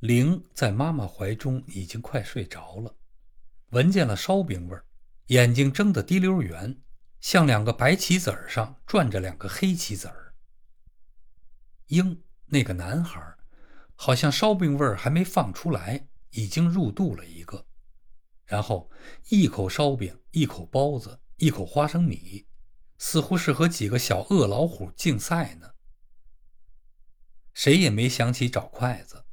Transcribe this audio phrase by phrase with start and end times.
[0.00, 2.94] 灵在妈妈怀中已经快睡着了，
[3.70, 4.84] 闻见了烧饼味儿，
[5.26, 6.80] 眼睛睁得滴溜圆，
[7.20, 10.34] 像两个白棋子儿上转着两个黑棋子儿。
[11.86, 13.20] 鹰那个男孩，
[13.96, 17.66] 好像烧饼味儿还没放出来，已经入肚了一个，
[18.44, 18.88] 然后
[19.30, 22.46] 一口烧饼，一口包子，一口花生米，
[22.98, 25.72] 似乎是和几个小饿老虎竞赛呢。
[27.52, 29.24] 谁也没想起找筷子。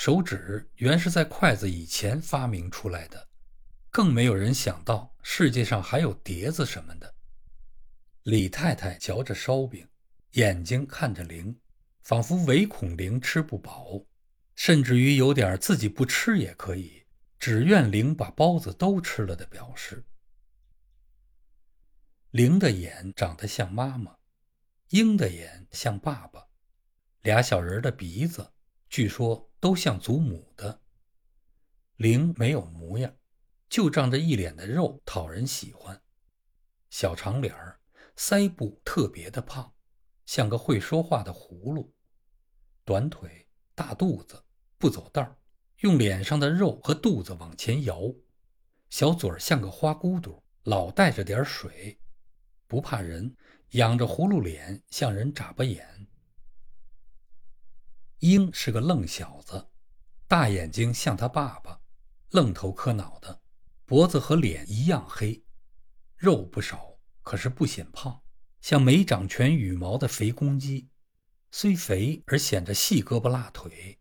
[0.00, 3.28] 手指原是在筷子以前发明出来的，
[3.90, 7.16] 更没有人想到世界上还有碟子什么的。
[8.22, 9.88] 李太太嚼着烧饼，
[10.34, 11.58] 眼睛看着灵，
[12.04, 14.06] 仿佛唯恐灵吃不饱，
[14.54, 17.02] 甚至于有点自己不吃也可以，
[17.40, 20.04] 只愿灵把包子都吃了的表示。
[22.30, 24.16] 灵的眼长得像妈妈，
[24.90, 26.46] 鹰的眼像爸爸，
[27.22, 28.52] 俩小人的鼻子。
[28.88, 30.80] 据说都像祖母的，
[31.96, 33.12] 灵没有模样，
[33.68, 36.00] 就仗着一脸的肉讨人喜欢。
[36.90, 37.80] 小长脸儿，
[38.16, 39.74] 腮部特别的胖，
[40.26, 41.92] 像个会说话的葫芦。
[42.84, 44.44] 短腿，大肚子，
[44.78, 45.36] 不走道儿
[45.78, 48.00] 用脸上的肉和肚子往前摇。
[48.90, 52.00] 小嘴儿像个花骨朵，老带着点水，
[52.66, 53.36] 不怕人，
[53.70, 55.97] 仰着葫芦脸，向人眨巴眼。
[58.20, 59.68] 鹰是个愣小子，
[60.26, 61.80] 大眼睛像他爸爸，
[62.30, 63.40] 愣头磕脑的，
[63.84, 65.44] 脖子和脸一样黑，
[66.16, 68.20] 肉不少，可是不显胖，
[68.60, 70.88] 像没长全羽毛的肥公鸡，
[71.52, 74.00] 虽肥而显着细胳膊辣腿。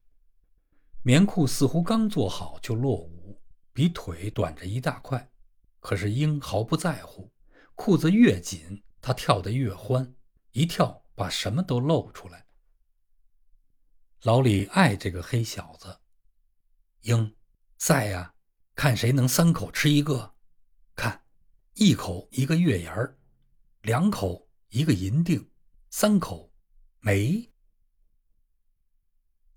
[1.03, 3.39] 棉裤似乎刚做好就落伍，
[3.71, 5.29] 比腿短着一大块，
[5.79, 7.31] 可是鹰毫不在乎，
[7.75, 10.15] 裤子越紧，他跳得越欢，
[10.53, 12.46] 一跳把什么都露出来。
[14.23, 15.99] 老李爱这个黑小子，
[17.01, 17.35] 鹰
[17.77, 18.33] 在呀，
[18.73, 20.33] 看谁能三口吃一个。
[20.95, 21.23] 看，
[21.75, 23.15] 一口一个月牙儿，
[23.83, 25.51] 两口一个银锭，
[25.91, 26.51] 三口
[26.99, 27.51] 没。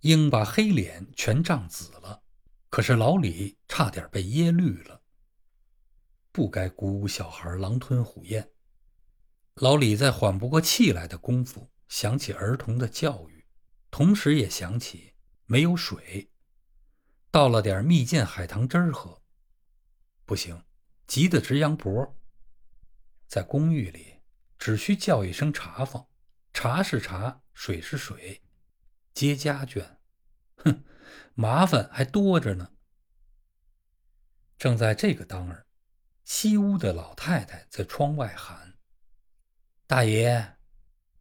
[0.01, 2.23] 鹰把黑脸全涨紫了，
[2.69, 5.03] 可是老李差点被噎绿了。
[6.33, 8.53] 不该鼓舞小孩狼吞虎咽。
[9.55, 13.40] 老李在缓不过气来的功夫，想起儿童的教育。
[14.01, 15.13] 同时也想起
[15.45, 16.31] 没有水，
[17.31, 19.23] 倒了点蜜饯海棠汁儿喝。
[20.25, 20.65] 不行，
[21.07, 22.19] 急得直扬脖。
[23.27, 24.23] 在公寓里，
[24.59, 26.09] 只需叫一声茶房，
[26.55, 28.41] 茶是茶，水是水，
[29.13, 29.99] 接家眷，
[30.57, 30.83] 哼，
[31.35, 32.71] 麻烦还多着呢。
[34.57, 35.67] 正在这个当儿，
[36.25, 38.79] 西屋的老太太在窗外喊
[39.87, 40.57] ：“大爷，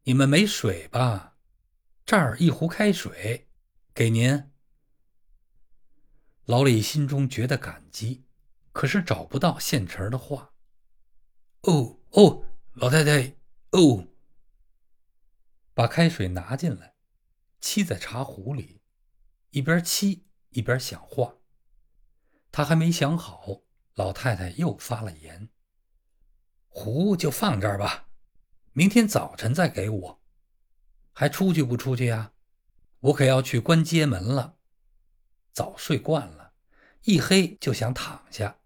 [0.04, 1.26] 你们没水吧？”
[2.10, 3.52] 这儿一壶开水，
[3.94, 4.50] 给您。
[6.46, 8.26] 老李心中觉得感激，
[8.72, 10.56] 可是找不到现成的话。
[11.62, 12.44] 哦哦，
[12.74, 13.36] 老太太，
[13.74, 14.08] 哦。
[15.76, 16.96] 把开水拿进来，
[17.62, 18.82] 沏在茶壶里，
[19.52, 21.36] 一边沏一边想话。
[22.52, 23.62] 他还没想好，
[23.94, 25.50] 老太太又发了言
[26.70, 28.10] ：“壶就放这儿吧，
[28.74, 30.19] 明天早晨再给我。”
[31.20, 32.32] 还出去不出去呀？
[33.02, 34.56] 我可要去关街门了。
[35.52, 36.54] 早睡惯了，
[37.04, 38.60] 一黑就想躺下。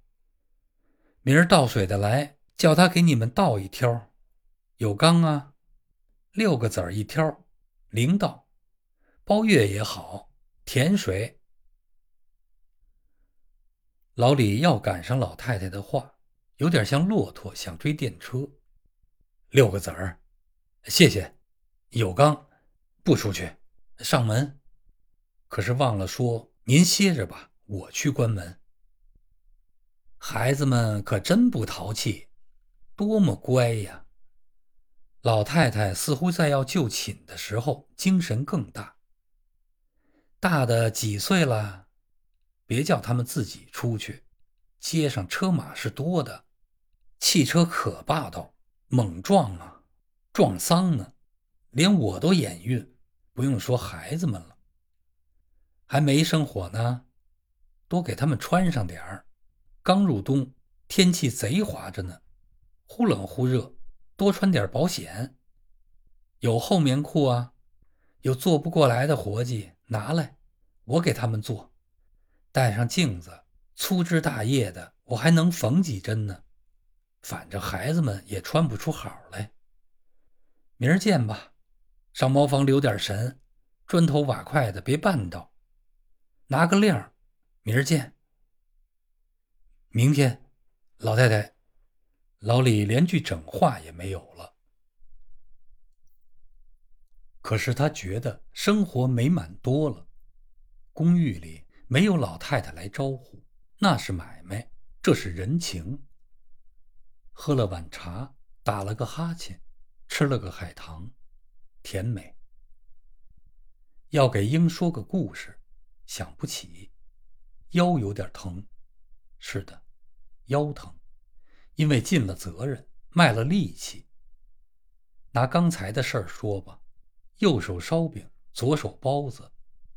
[1.24, 4.12] 明儿倒水的来，叫他给你们倒一挑。
[4.78, 5.56] 有缸啊，
[6.32, 7.44] 六个子儿一挑，
[7.90, 8.48] 零倒，
[9.24, 10.30] 包月也好，
[10.64, 11.42] 甜水。
[14.14, 16.14] 老李要赶上老太太的话，
[16.58, 18.48] 有点像骆驼想追电车。
[19.50, 20.20] 六个子儿，
[20.84, 21.36] 谢谢。
[21.94, 22.48] 有刚，
[23.04, 23.56] 不出去，
[24.00, 24.60] 上门。
[25.48, 28.60] 可是忘了说，您歇着吧，我去关门。
[30.18, 32.30] 孩子们可真不淘气，
[32.96, 34.06] 多么乖呀！
[35.22, 38.96] 老太太似乎在要就寝的时候，精神更大。
[40.40, 41.90] 大的几岁了？
[42.66, 44.24] 别叫他们自己出去，
[44.80, 46.46] 街上车马是多的，
[47.20, 48.56] 汽车可霸道，
[48.88, 49.84] 猛撞啊，
[50.34, 51.14] 撞丧呢。
[51.74, 52.96] 连我都眼晕，
[53.34, 54.58] 不用说孩子们了。
[55.86, 57.06] 还没生火呢，
[57.88, 59.26] 多给他们穿上点儿。
[59.82, 60.54] 刚入冬，
[60.88, 62.22] 天气贼滑着呢，
[62.86, 63.76] 忽冷忽热，
[64.16, 65.36] 多穿点保险。
[66.40, 67.54] 有厚棉裤啊，
[68.22, 70.38] 有做不过来的活计拿来，
[70.86, 71.74] 我给他们做。
[72.52, 76.44] 带上镜子，粗枝大叶的，我还能缝几针呢。
[77.24, 79.54] 反正孩子们也穿不出好来。
[80.78, 81.53] 明儿见吧。
[82.14, 83.42] 上茅房留点神，
[83.88, 85.52] 砖头瓦块的别绊倒。
[86.48, 86.94] 拿个令，
[87.64, 88.16] 明儿见。
[89.90, 90.50] 明天，
[90.98, 91.56] 老太太，
[92.40, 94.54] 老李连句整话也没有了。
[97.42, 100.08] 可是他觉得生活美满多了。
[100.94, 103.44] 公寓里没有老太太来招呼，
[103.80, 104.72] 那是买卖，
[105.02, 106.06] 这是人情。
[107.32, 109.60] 喝了碗茶，打了个哈欠，
[110.08, 111.12] 吃了个海棠，
[111.84, 112.36] 甜美。
[114.10, 115.60] 要给鹰说个故事，
[116.06, 116.92] 想不起，
[117.72, 118.66] 腰有点疼。
[119.38, 119.84] 是的，
[120.46, 120.98] 腰疼，
[121.76, 124.08] 因为尽了责任，卖了力气。
[125.32, 126.82] 拿刚才的事儿说吧，
[127.40, 129.52] 右手烧饼，左手包子，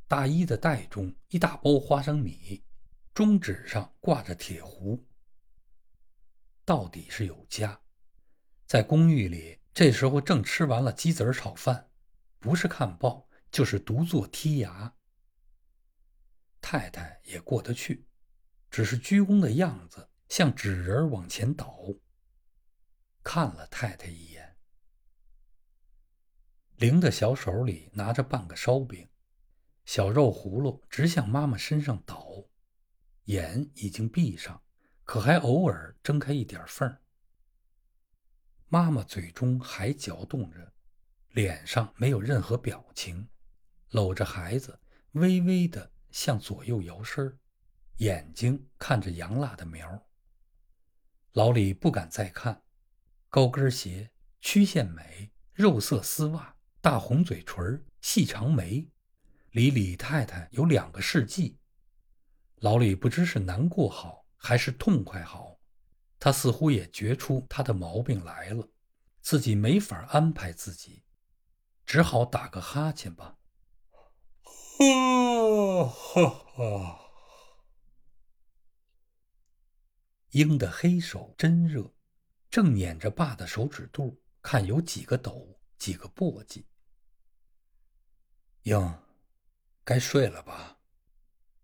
[0.08, 2.64] 大衣的袋中一大包花生米，
[3.14, 5.06] 中指上挂着铁壶。
[6.64, 7.80] 到底是有家，
[8.66, 11.90] 在公寓里，这时候正吃完了鸡子儿炒饭，
[12.38, 13.28] 不是看报。
[13.52, 14.94] 就是独坐剔牙，
[16.60, 18.06] 太太也过得去，
[18.70, 21.78] 只是鞠躬的样子像纸人往前倒。
[23.22, 24.56] 看了太太一眼，
[26.76, 29.08] 灵的小手里拿着半个烧饼，
[29.84, 32.26] 小肉葫芦直向妈妈身上倒，
[33.24, 34.62] 眼已经闭上，
[35.04, 37.00] 可还偶尔睁开一点缝儿
[38.68, 40.72] 妈妈嘴中还嚼动着，
[41.30, 43.28] 脸上没有任何表情。
[43.90, 44.78] 搂着孩子，
[45.12, 47.38] 微微的向左右摇身
[47.98, 50.06] 眼睛看着杨辣的苗。
[51.32, 52.62] 老李不敢再看，
[53.30, 54.10] 高跟鞋，
[54.40, 58.90] 曲线美，肉色丝袜，大红嘴唇，细长眉，
[59.52, 61.58] 离李太太有两个世纪。
[62.56, 65.55] 老李不知是难过好还是痛快好，
[66.18, 68.68] 他似乎也觉出他的毛病来了，
[69.20, 71.04] 自己没法安排自己，
[71.84, 73.38] 只好打个哈欠吧。
[74.78, 77.00] 啊哈哈！
[80.30, 81.94] 鹰的黑手真热，
[82.50, 86.64] 正捻着爸的手指肚，看有几个抖，几个簸箕。
[88.62, 88.98] 鹰，
[89.84, 90.78] 该睡了吧？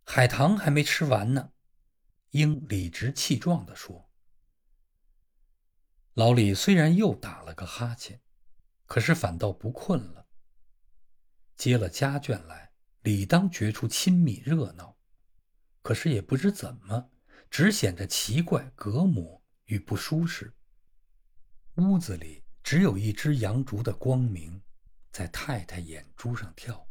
[0.04, 1.52] 海棠还没吃完呢。
[2.30, 4.10] 鹰理直气壮地说。
[6.14, 8.20] 老李虽然又打了个哈欠，
[8.86, 10.26] 可是反倒不困了。
[11.56, 12.72] 接了家眷来。
[13.02, 14.96] 理当觉出亲密热闹，
[15.82, 17.10] 可是也不知怎么，
[17.50, 20.54] 只显着奇怪、隔膜与不舒适。
[21.78, 24.62] 屋子里只有一只羊烛的光明，
[25.10, 26.86] 在太太眼珠上跳。